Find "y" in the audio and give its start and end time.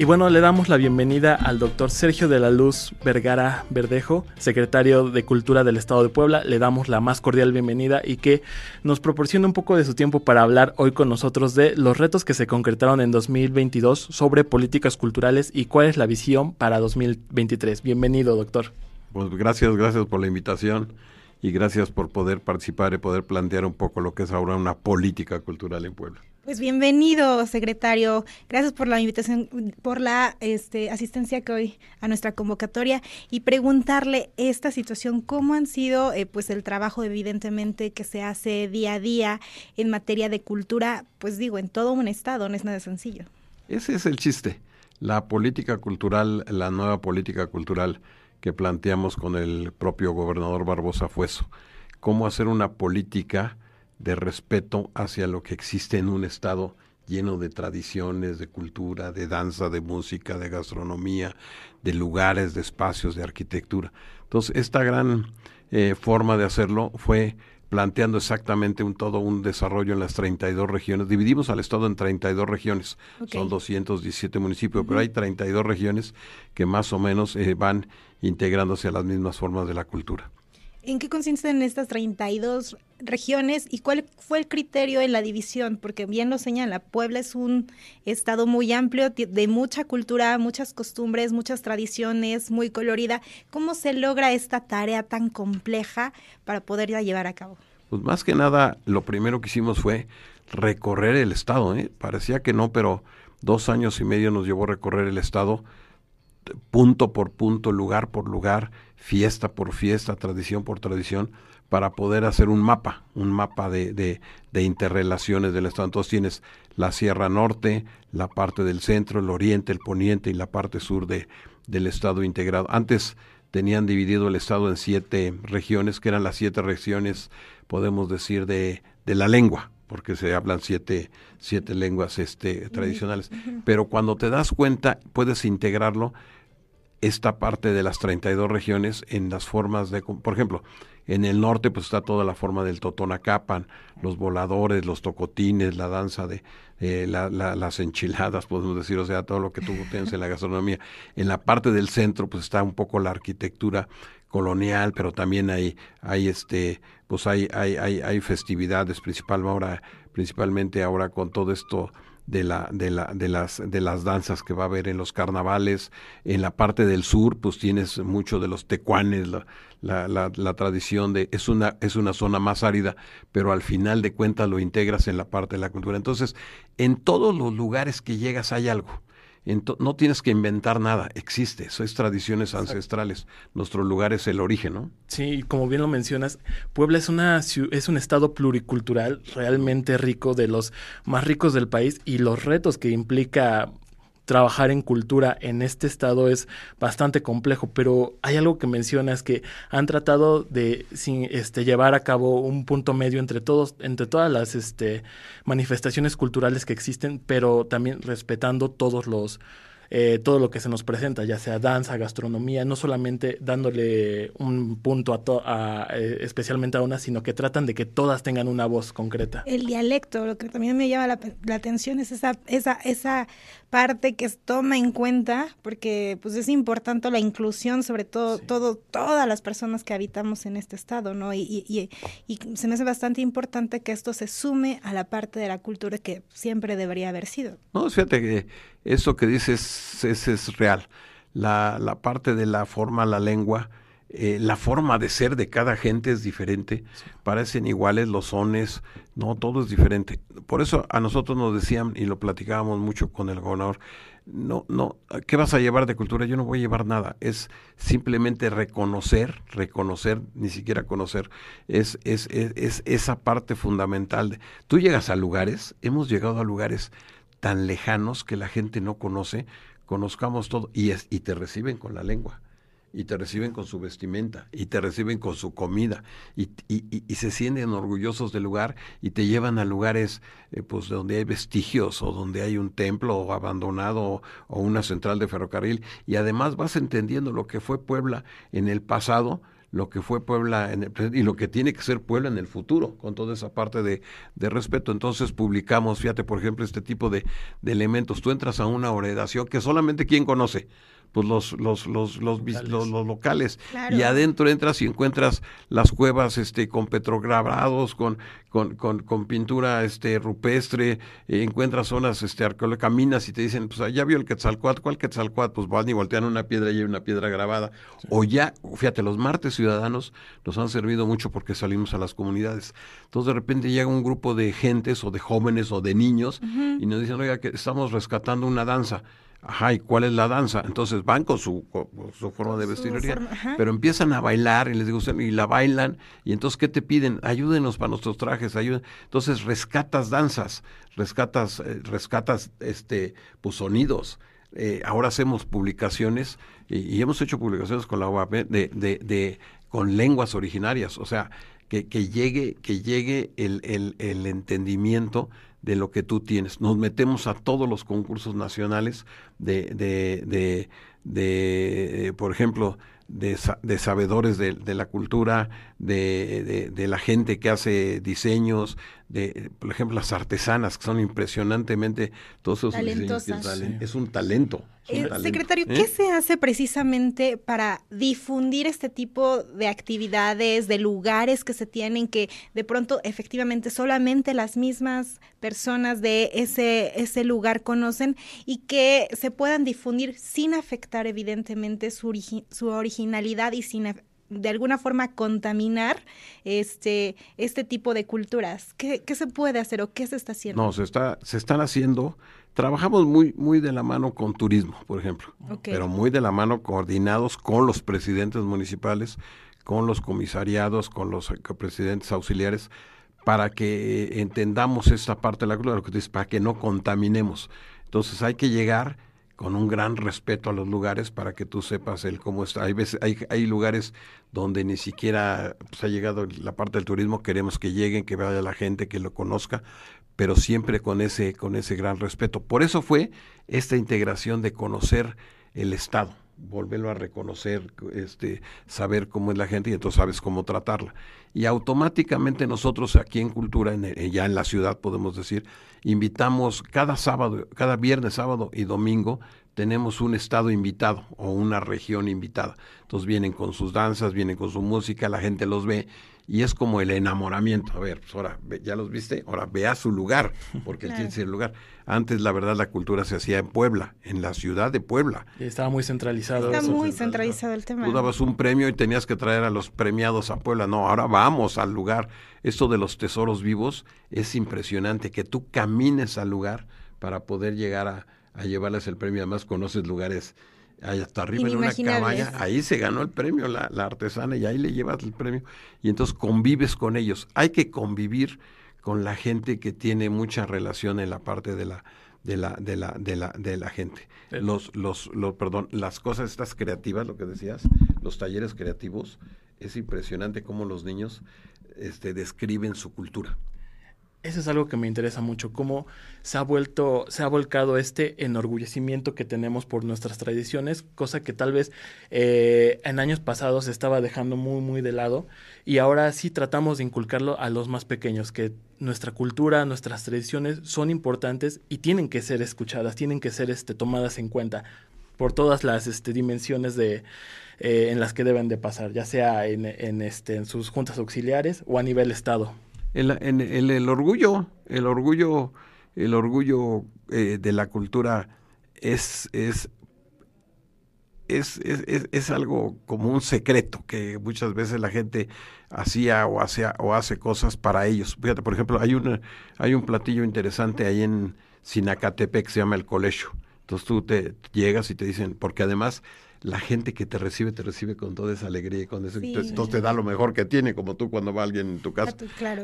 0.00-0.04, 8.04-8.18, 15.52-15.64, 21.42-21.50, 22.94-22.98, 33.30-33.40, 83.68-83.80, 104.00-104.04, 120.30-120.34, 192.04-192.18, 231.34-231.40, 231.40-231.90, 232.26-232.56, 251.94-252.06, 270.72-270.90, 271.10-271.20, 272.92-273.04, 274.52-274.66, 276.36-276.50, 276.68-277.14, 279.02-279.10, 286.06-286.16, 291.14-291.22, 303.90-304.02, 304.82-304.86, 313.28-313.32, 315.88-315.92, 316.70-316.78, 326.80-326.86, 329.72-329.78, 334.68-334.74, 335.20-335.30, 336.24-336.32, 346.68-347.00, 388.46-388.58, 393.52-393.60, 439.70-439.72, 441.34-441.46, 448.52-448.64, 456.28-456.42, 465.40-465.44, 468.68-468.74, 484.36-484.46, 485.82-485.88, 515.64-515.78, 521.68-521.78, 554.90-554.94, 558.82-558.86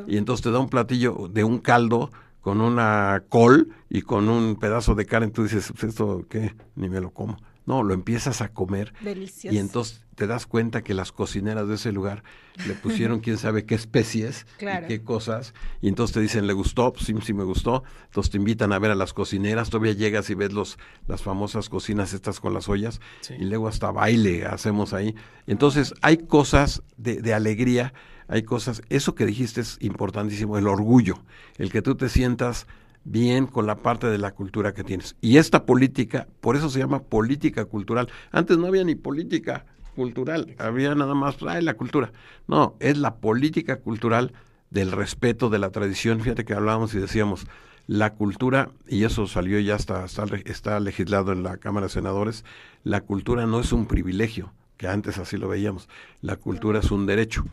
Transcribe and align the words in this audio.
Y 0.07 0.17
entonces 0.17 0.43
te 0.45 0.51
da 0.51 0.59
un 0.59 0.69
platillo 0.69 1.29
de 1.33 1.45
un 1.45 1.59
caldo 1.59 2.11
con 2.41 2.61
una 2.61 3.25
col 3.29 3.69
y 3.89 4.03
con 4.03 4.29
un 4.29 4.57
pedazo 4.57 4.95
de 4.95 5.07
carne. 5.07 5.29
Tú 5.29 5.45
dices, 5.45 5.73
pues, 5.73 5.85
¿esto 5.85 6.27
qué? 6.29 6.55
Ni 6.77 6.89
me 6.89 7.01
lo 7.01 7.11
como. 7.11 7.39
No, 7.67 7.83
lo 7.83 7.95
empiezas 7.95 8.43
a 8.43 8.49
comer. 8.49 8.93
Delicioso. 9.01 9.55
Y 9.55 9.59
entonces 9.59 10.05
te 10.15 10.27
das 10.27 10.47
cuenta 10.47 10.83
que 10.83 10.95
las 10.95 11.13
cocineras 11.13 11.67
de 11.69 11.75
ese 11.75 11.93
lugar 11.93 12.23
le 12.67 12.75
pusieron 12.83 13.21
quién 13.21 13.39
sabe 13.39 13.65
qué 13.65 13.75
especies 13.75 14.47
y 14.61 14.87
qué 14.87 15.03
cosas. 15.03 15.55
Y 15.81 15.89
entonces 15.89 16.15
te 16.15 16.21
dicen, 16.21 16.47
¿le 16.47 16.53
gustó? 16.53 16.93
Pues 16.93 17.07
sí, 17.07 17.15
sí 17.23 17.33
me 17.33 17.45
gustó. 17.45 17.83
Entonces 18.07 18.31
te 18.31 18.37
invitan 18.37 18.73
a 18.73 18.79
ver 18.79 18.91
a 18.91 18.95
las 18.95 19.13
cocineras. 19.13 19.71
Todavía 19.71 19.93
llegas 19.93 20.29
y 20.31 20.35
ves 20.35 20.53
los, 20.53 20.79
las 21.09 21.23
famosas 21.23 21.69
cocinas 21.69 22.13
estas 22.13 22.41
con 22.41 22.55
las 22.55 22.69
ollas. 22.69 23.01
Y 23.39 23.45
luego 23.45 23.69
hasta 23.69 23.91
baile 23.91 24.47
hacemos 24.47 24.93
ahí. 24.93 25.15
Entonces 25.47 25.95
hay 26.03 26.19
cosas 26.19 26.83
de, 26.97 27.23
de 27.23 27.35
alegría, 27.35 27.95
hay 28.29 28.43
cosas. 28.43 28.83
Eso 28.91 29.15
que 29.15 29.27
dijiste 29.27 29.63
es 29.63 29.79
importantísimo, 29.81 30.59
el 30.59 30.67
orgullo. 30.67 31.25
El 31.57 31.73
que 31.73 31.83
tú 31.83 31.95
te 31.95 32.09
sientas 32.09 32.67
bien 33.05 33.47
con 33.47 33.67
la 33.67 33.77
parte 33.77 34.07
de 34.09 34.19
la 34.19 34.33
cultura 34.33 34.73
que 34.73 34.85
tienes. 34.85 35.17
Y 35.21 35.37
esta 35.37 35.67
política, 35.67 36.27
por 36.41 36.57
eso 36.57 36.71
se 36.71 36.79
llama 36.79 37.03
política 37.03 37.65
cultural. 37.67 38.09
Antes 38.33 38.59
no 38.59 38.67
había 38.67 38.85
ni 38.85 38.95
política 38.95 39.67
cultural, 39.95 40.55
había 40.59 40.95
nada 40.95 41.15
más, 41.15 41.37
ay, 41.47 41.63
la 41.63 41.75
cultura. 41.75 42.13
No, 42.49 42.77
es 42.81 42.99
la 42.99 43.17
política 43.17 43.77
cultural 43.77 44.33
del 44.71 44.91
respeto 44.91 45.51
de 45.51 45.59
la 45.59 45.71
tradición. 45.71 46.21
Fíjate 46.21 46.45
que 46.45 46.55
hablábamos 46.55 46.95
y 46.95 46.99
decíamos, 46.99 47.47
la 47.87 48.15
cultura, 48.15 48.71
y 48.89 49.05
eso 49.05 49.27
salió 49.27 49.61
ya 49.61 49.77
está, 49.77 50.05
está, 50.05 50.25
está 50.47 50.81
legislado 50.81 51.33
en 51.33 51.43
la 51.43 51.59
Cámara 51.59 51.87
de 51.87 51.93
Senadores, 51.93 52.45
la 52.83 53.03
cultura 53.03 53.47
no 53.47 53.61
es 53.61 53.73
un 53.73 53.87
privilegio, 53.87 54.53
que 54.79 54.89
antes 54.89 55.19
así 55.19 55.37
lo 55.37 55.49
veíamos, 55.49 55.89
la 56.23 56.37
cultura 56.37 56.81
es 56.81 56.91
un 56.91 57.07
derecho. 57.07 57.45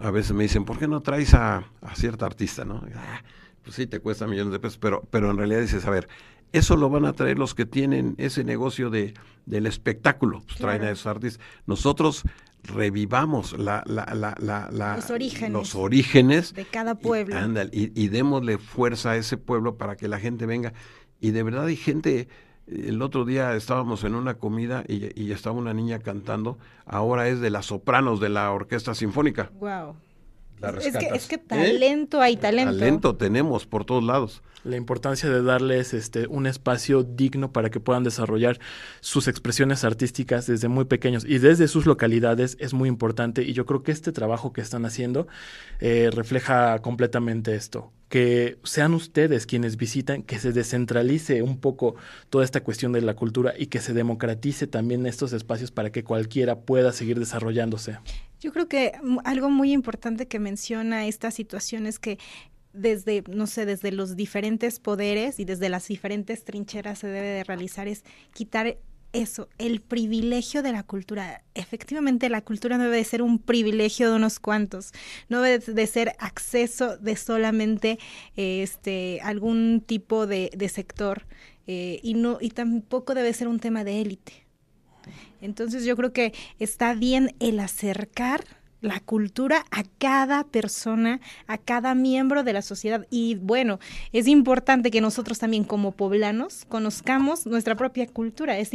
A 0.00 0.10
veces 0.10 0.32
me 0.32 0.42
dicen, 0.42 0.64
¿por 0.64 0.78
qué 0.78 0.88
no 0.88 1.00
traes 1.00 1.32
a, 1.34 1.64
a 1.80 1.94
cierta 1.94 2.26
artista? 2.26 2.64
¿no? 2.64 2.82
Ah, 2.94 3.22
pues 3.66 3.74
sí, 3.74 3.88
te 3.88 3.98
cuesta 3.98 4.28
millones 4.28 4.52
de 4.52 4.60
pesos, 4.60 4.78
pero, 4.78 5.02
pero 5.10 5.28
en 5.28 5.38
realidad 5.38 5.60
dices, 5.60 5.84
a 5.86 5.90
ver, 5.90 6.08
eso 6.52 6.76
lo 6.76 6.88
van 6.88 7.04
a 7.04 7.14
traer 7.14 7.36
los 7.36 7.52
que 7.56 7.66
tienen 7.66 8.14
ese 8.16 8.44
negocio 8.44 8.90
de, 8.90 9.12
del 9.44 9.66
espectáculo, 9.66 10.44
pues 10.46 10.58
traen 10.58 10.84
a 10.84 10.90
esos 10.92 11.06
artistas. 11.06 11.44
Nosotros 11.66 12.22
revivamos 12.62 13.58
la, 13.58 13.82
la, 13.86 14.06
la, 14.38 14.94
los, 14.94 15.10
orígenes 15.10 15.52
los, 15.52 15.74
orígenes 15.74 16.54
de 16.54 16.64
cada 16.64 16.94
pueblo. 16.94 17.36
Y, 17.72 17.90
y, 18.00 18.06
démosle 18.06 18.58
fuerza 18.58 19.10
a 19.10 19.16
ese 19.16 19.36
pueblo 19.36 19.76
para 19.76 19.96
que 19.96 20.06
la 20.06 20.20
gente 20.20 20.46
venga. 20.46 20.72
Y 21.20 21.32
de 21.32 21.42
verdad 21.42 21.64
hay 21.64 21.76
gente, 21.76 22.28
el 22.68 23.02
otro 23.02 23.24
día 23.24 23.56
estábamos 23.56 24.04
en 24.04 24.14
una 24.14 24.34
comida 24.34 24.84
y, 24.86 25.20
y 25.20 25.32
estaba 25.32 25.56
una 25.56 25.74
niña 25.74 25.98
cantando, 25.98 26.56
ahora 26.84 27.28
es 27.28 27.40
de 27.40 27.50
las 27.50 27.66
sopranos 27.66 28.20
de 28.20 28.28
la 28.28 28.52
Orquesta 28.52 28.94
Sinfónica. 28.94 29.50
Wow 29.58 29.96
es, 30.80 30.96
que, 30.96 31.06
es 31.14 31.26
que 31.26 31.38
talento 31.38 32.20
hay 32.20 32.36
talento. 32.36 32.72
Talento 32.72 33.16
tenemos 33.16 33.66
por 33.66 33.84
todos 33.84 34.02
lados. 34.02 34.42
La 34.64 34.76
importancia 34.76 35.30
de 35.30 35.42
darles 35.42 35.94
este 35.94 36.26
un 36.26 36.46
espacio 36.46 37.04
digno 37.04 37.52
para 37.52 37.70
que 37.70 37.78
puedan 37.78 38.02
desarrollar 38.02 38.58
sus 39.00 39.28
expresiones 39.28 39.84
artísticas 39.84 40.46
desde 40.46 40.66
muy 40.68 40.86
pequeños 40.86 41.24
y 41.24 41.38
desde 41.38 41.68
sus 41.68 41.86
localidades 41.86 42.56
es 42.58 42.74
muy 42.74 42.88
importante 42.88 43.42
y 43.42 43.52
yo 43.52 43.64
creo 43.64 43.84
que 43.84 43.92
este 43.92 44.10
trabajo 44.10 44.52
que 44.52 44.60
están 44.60 44.84
haciendo 44.84 45.28
eh, 45.78 46.10
refleja 46.12 46.80
completamente 46.80 47.54
esto 47.54 47.92
que 48.08 48.58
sean 48.62 48.94
ustedes 48.94 49.46
quienes 49.46 49.76
visitan, 49.76 50.22
que 50.22 50.38
se 50.38 50.52
descentralice 50.52 51.42
un 51.42 51.58
poco 51.58 51.96
toda 52.30 52.44
esta 52.44 52.62
cuestión 52.62 52.92
de 52.92 53.02
la 53.02 53.14
cultura 53.14 53.54
y 53.58 53.66
que 53.66 53.80
se 53.80 53.94
democratice 53.94 54.66
también 54.66 55.06
estos 55.06 55.32
espacios 55.32 55.70
para 55.72 55.90
que 55.90 56.04
cualquiera 56.04 56.60
pueda 56.60 56.92
seguir 56.92 57.18
desarrollándose. 57.18 57.98
Yo 58.40 58.52
creo 58.52 58.68
que 58.68 58.92
algo 59.24 59.50
muy 59.50 59.72
importante 59.72 60.28
que 60.28 60.38
menciona 60.38 61.06
esta 61.06 61.30
situación 61.30 61.86
es 61.86 61.98
que 61.98 62.18
desde, 62.72 63.24
no 63.28 63.46
sé, 63.46 63.64
desde 63.64 63.90
los 63.90 64.16
diferentes 64.16 64.80
poderes 64.80 65.40
y 65.40 65.44
desde 65.44 65.68
las 65.68 65.88
diferentes 65.88 66.44
trincheras 66.44 66.98
se 66.98 67.06
debe 67.06 67.28
de 67.28 67.44
realizar 67.44 67.88
es 67.88 68.04
quitar 68.34 68.76
eso, 69.12 69.48
el 69.58 69.80
privilegio 69.80 70.62
de 70.62 70.72
la 70.72 70.82
cultura. 70.82 71.42
Efectivamente, 71.54 72.28
la 72.28 72.42
cultura 72.42 72.76
no 72.76 72.84
debe 72.84 72.96
de 72.96 73.04
ser 73.04 73.22
un 73.22 73.38
privilegio 73.38 74.10
de 74.10 74.16
unos 74.16 74.38
cuantos, 74.38 74.92
no 75.28 75.40
debe 75.40 75.58
de 75.58 75.86
ser 75.86 76.14
acceso 76.18 76.98
de 76.98 77.16
solamente 77.16 77.98
este 78.36 79.20
algún 79.22 79.82
tipo 79.84 80.26
de, 80.26 80.70
sector 80.72 81.24
eh, 81.66 82.00
y 82.02 82.14
no 82.14 82.38
y 82.40 82.50
tampoco 82.50 83.14
debe 83.14 83.32
ser 83.32 83.48
un 83.48 83.58
tema 83.58 83.84
de 83.84 84.02
élite. 84.02 84.45
Entonces 85.40 85.84
yo 85.84 85.96
creo 85.96 86.12
que 86.12 86.32
está 86.58 86.94
bien 86.94 87.34
el 87.40 87.60
acercar 87.60 88.44
la 88.80 89.00
cultura 89.00 89.64
a 89.70 89.82
cada 89.98 90.44
persona, 90.44 91.20
a 91.46 91.58
cada 91.58 91.94
miembro 91.94 92.42
de 92.42 92.52
la 92.52 92.62
sociedad. 92.62 93.06
Y 93.10 93.36
bueno, 93.36 93.78
es 94.12 94.28
importante 94.28 94.90
que 94.90 95.00
nosotros 95.00 95.38
también 95.38 95.64
como 95.64 95.92
poblanos 95.92 96.64
conozcamos 96.68 97.46
nuestra 97.46 97.74
propia 97.74 98.06
cultura. 98.06 98.58
Es 98.58 98.70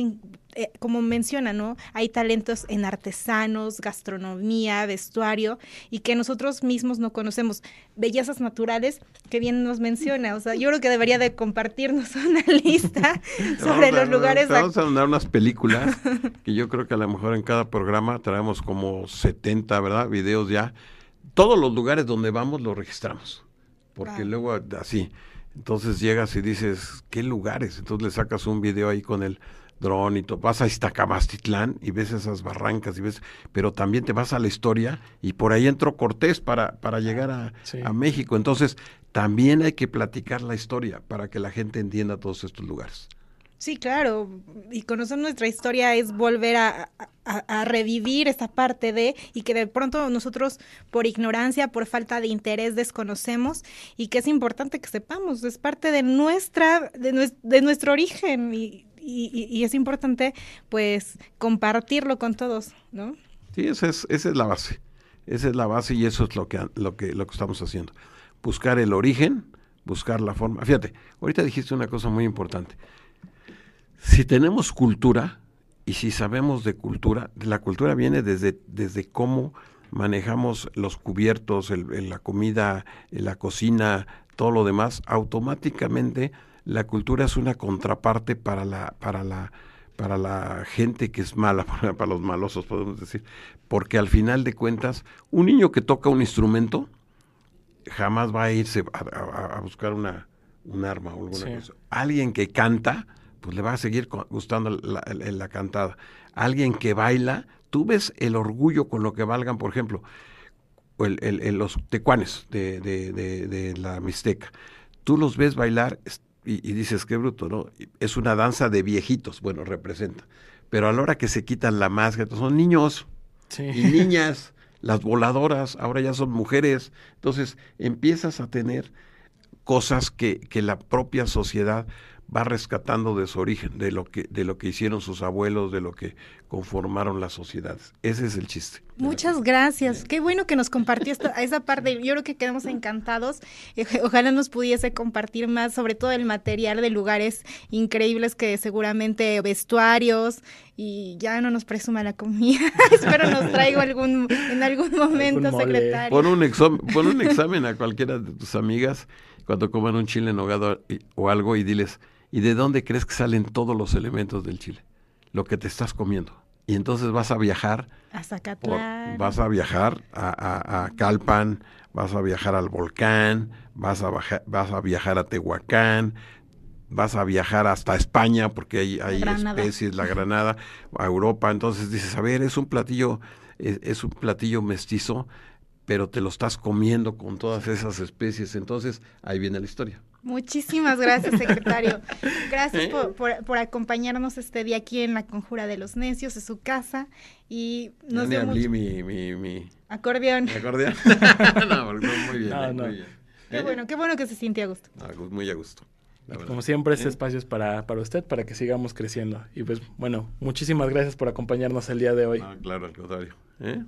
eh, 0.55 0.71
como 0.79 1.01
menciona, 1.01 1.53
¿no? 1.53 1.77
Hay 1.93 2.09
talentos 2.09 2.65
en 2.69 2.85
artesanos, 2.85 3.79
gastronomía, 3.81 4.85
vestuario, 4.85 5.59
y 5.89 5.99
que 5.99 6.15
nosotros 6.15 6.63
mismos 6.63 6.99
no 6.99 7.13
conocemos. 7.13 7.63
Bellezas 7.95 8.39
naturales, 8.39 9.01
que 9.29 9.39
bien 9.39 9.63
nos 9.63 9.79
menciona. 9.79 10.35
O 10.35 10.39
sea, 10.39 10.55
yo 10.55 10.69
creo 10.69 10.81
que 10.81 10.89
debería 10.89 11.17
de 11.17 11.35
compartirnos 11.35 12.15
una 12.15 12.41
lista 12.63 13.21
sobre 13.59 13.91
los 13.91 14.09
lugares. 14.09 14.49
Vamos 14.49 14.77
a 14.77 14.83
mandar 14.83 15.07
unas 15.07 15.25
películas, 15.25 15.97
que 16.43 16.53
yo 16.53 16.69
creo 16.69 16.87
que 16.87 16.93
a 16.93 16.97
lo 16.97 17.07
mejor 17.07 17.35
en 17.35 17.43
cada 17.43 17.69
programa 17.69 18.19
traemos 18.19 18.61
como 18.61 19.07
70, 19.07 19.79
¿verdad? 19.79 20.09
Videos 20.09 20.49
ya. 20.49 20.73
Todos 21.33 21.57
los 21.57 21.73
lugares 21.73 22.05
donde 22.05 22.29
vamos 22.31 22.61
los 22.61 22.77
registramos, 22.77 23.45
porque 23.93 24.25
luego 24.25 24.59
así. 24.79 25.11
Entonces 25.55 25.99
llegas 25.99 26.35
y 26.35 26.41
dices, 26.41 27.03
¿qué 27.09 27.23
lugares? 27.23 27.77
Entonces 27.79 28.05
le 28.05 28.11
sacas 28.11 28.47
un 28.47 28.61
video 28.61 28.89
ahí 28.89 29.01
con 29.01 29.21
el 29.21 29.39
dron 29.81 30.15
y 30.15 30.23
todo. 30.23 30.37
Vas 30.37 30.61
a 30.61 30.67
Iztacamastitlán 30.67 31.75
y 31.81 31.91
ves 31.91 32.11
esas 32.13 32.43
barrancas 32.43 32.97
y 32.97 33.01
ves, 33.01 33.21
pero 33.51 33.73
también 33.73 34.05
te 34.05 34.13
vas 34.13 34.31
a 34.31 34.39
la 34.39 34.47
historia 34.47 35.01
y 35.21 35.33
por 35.33 35.51
ahí 35.51 35.67
entró 35.67 35.97
Cortés 35.97 36.39
para, 36.39 36.79
para 36.79 37.01
llegar 37.01 37.31
a, 37.31 37.53
a 37.83 37.91
México. 37.91 38.37
Entonces, 38.37 38.77
también 39.11 39.61
hay 39.61 39.73
que 39.73 39.89
platicar 39.89 40.41
la 40.41 40.55
historia 40.55 41.01
para 41.07 41.29
que 41.29 41.39
la 41.39 41.51
gente 41.51 41.79
entienda 41.79 42.17
todos 42.17 42.45
estos 42.45 42.65
lugares. 42.65 43.09
Sí, 43.61 43.77
claro. 43.77 44.27
Y 44.71 44.81
conocer 44.83 45.19
nuestra 45.19 45.47
historia 45.47 45.93
es 45.93 46.13
volver 46.13 46.55
a, 46.55 46.89
a, 47.25 47.63
revivir 47.63 48.27
esa 48.27 48.47
parte 48.47 48.91
de, 48.91 49.15
y 49.35 49.43
que 49.43 49.53
de 49.53 49.67
pronto 49.67 50.09
nosotros 50.09 50.59
por 50.89 51.05
ignorancia, 51.05 51.67
por 51.67 51.85
falta 51.85 52.19
de 52.21 52.27
interés 52.27 52.73
desconocemos, 52.73 53.63
y 53.97 54.07
que 54.07 54.17
es 54.17 54.25
importante 54.25 54.79
que 54.79 54.89
sepamos, 54.89 55.43
es 55.43 55.59
parte 55.59 55.91
de 55.91 56.01
nuestra, 56.01 56.91
de, 56.95 57.31
de 57.43 57.61
nuestro 57.61 57.91
origen. 57.91 58.51
Y, 58.51 58.87
y, 59.01 59.63
es 59.63 59.73
importante 59.73 60.33
pues 60.69 61.17
compartirlo 61.37 62.17
con 62.19 62.35
todos, 62.35 62.73
¿no? 62.91 63.15
Sí, 63.55 63.67
esa 63.67 63.87
es, 63.87 64.07
esa 64.09 64.29
es 64.29 64.35
la 64.35 64.45
base. 64.45 64.79
Esa 65.25 65.49
es 65.49 65.55
la 65.55 65.67
base 65.67 65.93
y 65.93 66.05
eso 66.05 66.23
es 66.25 66.35
lo 66.35 66.47
que, 66.47 66.67
lo 66.75 66.95
que, 66.95 67.13
lo 67.13 67.25
que 67.27 67.31
estamos 67.31 67.61
haciendo. 67.61 67.93
Buscar 68.41 68.79
el 68.79 68.93
origen, 68.93 69.45
buscar 69.85 70.21
la 70.21 70.33
forma. 70.33 70.65
Fíjate, 70.65 70.93
ahorita 71.19 71.43
dijiste 71.43 71.73
una 71.73 71.87
cosa 71.87 72.09
muy 72.09 72.23
importante. 72.23 72.75
Si 73.97 74.25
tenemos 74.25 74.71
cultura 74.71 75.39
y 75.85 75.93
si 75.93 76.11
sabemos 76.11 76.63
de 76.63 76.75
cultura, 76.75 77.29
la 77.35 77.59
cultura 77.59 77.93
viene 77.93 78.23
desde, 78.23 78.59
desde 78.67 79.07
cómo 79.07 79.53
manejamos 79.91 80.69
los 80.73 80.97
cubiertos, 80.97 81.69
la 81.69 82.19
comida, 82.19 82.85
la 83.11 83.35
cocina, 83.35 84.07
todo 84.35 84.51
lo 84.51 84.63
demás, 84.63 85.01
automáticamente 85.05 86.31
la 86.65 86.85
cultura 86.85 87.25
es 87.25 87.37
una 87.37 87.55
contraparte 87.55 88.35
para 88.35 88.65
la, 88.65 88.95
para 88.99 89.23
la, 89.23 89.51
para 89.95 90.17
la 90.17 90.63
gente 90.65 91.11
que 91.11 91.21
es 91.21 91.35
mala, 91.35 91.65
para, 91.97 92.05
los 92.05 92.21
malosos 92.21 92.65
podemos 92.65 92.99
decir, 92.99 93.23
porque 93.67 93.97
al 93.97 94.07
final 94.07 94.43
de 94.43 94.53
cuentas, 94.53 95.05
un 95.29 95.47
niño 95.47 95.71
que 95.71 95.81
toca 95.81 96.09
un 96.09 96.21
instrumento 96.21 96.89
jamás 97.89 98.33
va 98.33 98.43
a 98.43 98.51
irse 98.51 98.83
a, 98.93 99.59
buscar 99.61 99.93
una, 99.93 100.27
un 100.65 100.85
arma 100.85 101.13
o 101.13 101.25
alguna 101.25 101.55
cosa. 101.55 101.73
Alguien 101.89 102.33
que 102.33 102.47
canta, 102.47 103.07
pues 103.39 103.55
le 103.55 103.61
va 103.61 103.73
a 103.73 103.77
seguir 103.77 104.07
gustando 104.29 104.69
la, 104.69 105.03
la, 105.13 105.47
cantada. 105.49 105.97
Alguien 106.33 106.73
que 106.73 106.93
baila, 106.93 107.47
tú 107.71 107.85
ves 107.85 108.13
el 108.17 108.35
orgullo 108.35 108.87
con 108.87 109.01
lo 109.01 109.13
que 109.13 109.23
valgan, 109.23 109.57
por 109.57 109.71
ejemplo, 109.71 110.03
el, 110.99 111.17
el, 111.21 111.57
los 111.57 111.79
tecuanes 111.89 112.47
de, 112.51 112.79
de, 112.79 113.11
de, 113.11 113.47
de 113.47 113.77
la 113.77 113.99
Mixteca. 113.99 114.51
Tú 115.03 115.17
los 115.17 115.35
ves 115.37 115.55
bailar, 115.55 115.99
y, 116.43 116.73
dices, 116.73 117.05
qué 117.05 117.17
bruto, 117.17 117.49
¿no? 117.49 117.67
Es 117.99 118.17
una 118.17 118.35
danza 118.35 118.69
de 118.69 118.81
viejitos, 118.81 119.41
bueno, 119.41 119.63
representa. 119.63 120.25
Pero 120.69 120.89
a 120.89 120.93
la 120.93 121.01
hora 121.01 121.17
que 121.17 121.27
se 121.27 121.45
quitan 121.45 121.79
la 121.79 121.89
máscara, 121.89 122.35
son 122.35 122.57
niños 122.57 123.05
y 123.59 123.83
niñas, 123.83 124.53
las 124.81 125.01
voladoras, 125.01 125.77
ahora 125.79 126.01
ya 126.01 126.13
son 126.13 126.31
mujeres. 126.31 126.91
Entonces 127.15 127.57
empiezas 127.77 128.39
a 128.39 128.47
tener 128.47 128.91
cosas 129.63 130.09
que, 130.09 130.39
que 130.39 130.61
la 130.61 130.79
propia 130.79 131.27
sociedad 131.27 131.85
va 132.35 132.43
rescatando 132.43 133.15
de 133.15 133.27
su 133.27 133.39
origen, 133.39 133.77
de 133.77 133.91
lo 133.91 134.05
que, 134.05 134.25
de 134.29 134.45
lo 134.45 134.57
que 134.57 134.69
hicieron 134.69 135.01
sus 135.01 135.21
abuelos, 135.21 135.71
de 135.71 135.81
lo 135.81 135.91
que 135.91 136.15
conformaron 136.47 137.19
las 137.19 137.33
sociedades. 137.33 137.93
Ese 138.03 138.25
es 138.25 138.37
el 138.37 138.47
chiste. 138.47 138.81
Muchas 138.97 139.41
gracias. 139.41 140.03
Qué 140.05 140.19
bueno 140.19 140.45
que 140.45 140.55
nos 140.55 140.69
compartió 140.69 141.11
esta, 141.11 141.29
esa 141.41 141.61
parte. 141.61 141.95
Yo 142.01 142.13
creo 142.13 142.23
que 142.23 142.35
quedamos 142.35 142.65
encantados. 142.65 143.39
Eh, 143.75 143.85
ojalá 144.03 144.31
nos 144.31 144.49
pudiese 144.49 144.93
compartir 144.93 145.47
más, 145.47 145.73
sobre 145.73 145.95
todo 145.95 146.11
el 146.11 146.25
material 146.25 146.81
de 146.81 146.89
lugares 146.89 147.43
increíbles 147.69 148.35
que 148.35 148.57
seguramente 148.57 149.41
vestuarios 149.41 150.41
y 150.77 151.17
ya 151.19 151.41
no 151.41 151.51
nos 151.51 151.65
presuma 151.65 152.01
la 152.03 152.13
comida. 152.13 152.71
Espero 152.91 153.29
nos 153.29 153.51
traigo 153.51 153.81
algún 153.81 154.27
en 154.31 154.63
algún 154.63 154.91
momento, 154.91 155.57
secretario. 155.57 156.09
Pon 156.09 156.25
un, 156.25 156.43
examen, 156.43 156.79
pon 156.93 157.07
un 157.07 157.21
examen 157.21 157.65
a 157.65 157.75
cualquiera 157.75 158.19
de 158.19 158.31
tus 158.31 158.55
amigas 158.55 159.07
cuando 159.51 159.69
coman 159.69 159.97
un 159.97 160.05
chile 160.05 160.31
en 160.31 160.39
hogado 160.39 160.81
o 161.15 161.29
algo 161.29 161.57
y 161.57 161.63
diles, 161.65 161.99
¿y 162.31 162.39
de 162.39 162.55
dónde 162.55 162.85
crees 162.85 163.05
que 163.05 163.13
salen 163.13 163.43
todos 163.43 163.75
los 163.75 163.95
elementos 163.95 164.45
del 164.45 164.59
chile? 164.59 164.85
Lo 165.33 165.43
que 165.43 165.57
te 165.57 165.67
estás 165.67 165.93
comiendo 165.93 166.41
y 166.67 166.75
entonces 166.75 167.11
vas 167.11 167.31
a 167.31 167.37
viajar 167.37 167.89
a 168.13 168.23
Zacatlán. 168.23 169.17
vas 169.17 169.39
a 169.39 169.49
viajar 169.49 170.05
a, 170.13 170.89
Calpan, 170.95 171.65
vas 171.91 172.15
a 172.15 172.21
viajar 172.21 172.55
al 172.55 172.69
volcán, 172.69 173.51
vas 173.75 174.01
a, 174.03 174.09
vas 174.45 174.71
a 174.71 174.79
viajar 174.79 175.17
a 175.17 175.25
Tehuacán, 175.25 176.13
vas 176.87 177.15
a 177.15 177.25
viajar 177.25 177.67
hasta 177.67 177.97
España 177.97 178.53
porque 178.53 178.79
hay, 178.79 178.99
hay 179.01 179.21
especies, 179.21 179.95
la 179.95 180.05
Granada, 180.05 180.55
a 180.97 181.05
Europa, 181.05 181.51
entonces 181.51 181.91
dices, 181.91 182.15
a 182.15 182.21
ver, 182.21 182.41
es 182.41 182.55
un 182.55 182.67
platillo, 182.67 183.19
es 183.59 184.01
un 184.05 184.11
platillo 184.11 184.61
mestizo, 184.61 185.27
pero 185.91 186.07
te 186.07 186.21
lo 186.21 186.29
estás 186.29 186.57
comiendo 186.57 187.17
con 187.17 187.37
todas 187.37 187.67
esas 187.67 187.99
especies, 187.99 188.55
entonces 188.55 189.01
ahí 189.21 189.39
viene 189.39 189.59
la 189.59 189.65
historia. 189.65 190.01
Muchísimas 190.23 190.97
gracias, 190.97 191.37
secretario. 191.37 191.99
Gracias 192.49 192.83
¿Eh? 192.83 192.91
por, 193.45 193.57
acompañarnos 193.57 194.37
este 194.37 194.63
día 194.63 194.77
aquí 194.77 195.01
en 195.01 195.13
la 195.13 195.25
Conjura 195.25 195.67
de 195.67 195.77
los 195.77 195.97
Necios, 195.97 196.37
en 196.37 196.43
su 196.43 196.61
casa. 196.61 197.09
Y 197.49 197.91
nos 198.07 198.29
dio 198.29 198.45
mucho... 198.45 198.69
mi, 198.69 199.03
mi, 199.03 199.35
mi, 199.35 199.69
acordeón. 199.89 200.45
¿Mi 200.45 200.51
acordeón? 200.51 200.93
no, 201.69 201.85
muy 201.91 201.99
bien, 202.37 202.75
muy 202.77 202.89
bien. 202.89 203.05
Qué 203.49 203.57
¿Eh? 203.57 203.61
bueno, 203.61 203.85
qué 203.85 203.97
bueno 203.97 204.15
que 204.15 204.27
se 204.27 204.35
siente 204.35 204.61
a 204.61 204.67
gusto. 204.67 204.89
muy 205.29 205.49
a 205.49 205.55
gusto. 205.55 205.83
Como 206.47 206.61
siempre, 206.61 206.93
este 206.93 207.07
¿Eh? 207.07 207.09
espacio 207.09 207.37
es 207.37 207.43
para, 207.43 207.85
para 207.85 207.99
usted, 207.99 208.23
para 208.23 208.45
que 208.45 208.55
sigamos 208.55 208.93
creciendo. 208.93 209.43
Y 209.55 209.63
pues, 209.63 209.81
bueno, 209.97 210.29
muchísimas 210.39 210.89
gracias 210.89 211.17
por 211.17 211.27
acompañarnos 211.27 211.89
el 211.89 211.99
día 211.99 212.13
de 212.13 212.27
hoy. 212.27 212.41
claro, 212.61 212.85
al 212.85 212.93
contrario. 212.93 213.35
¿Eh? 213.59 213.83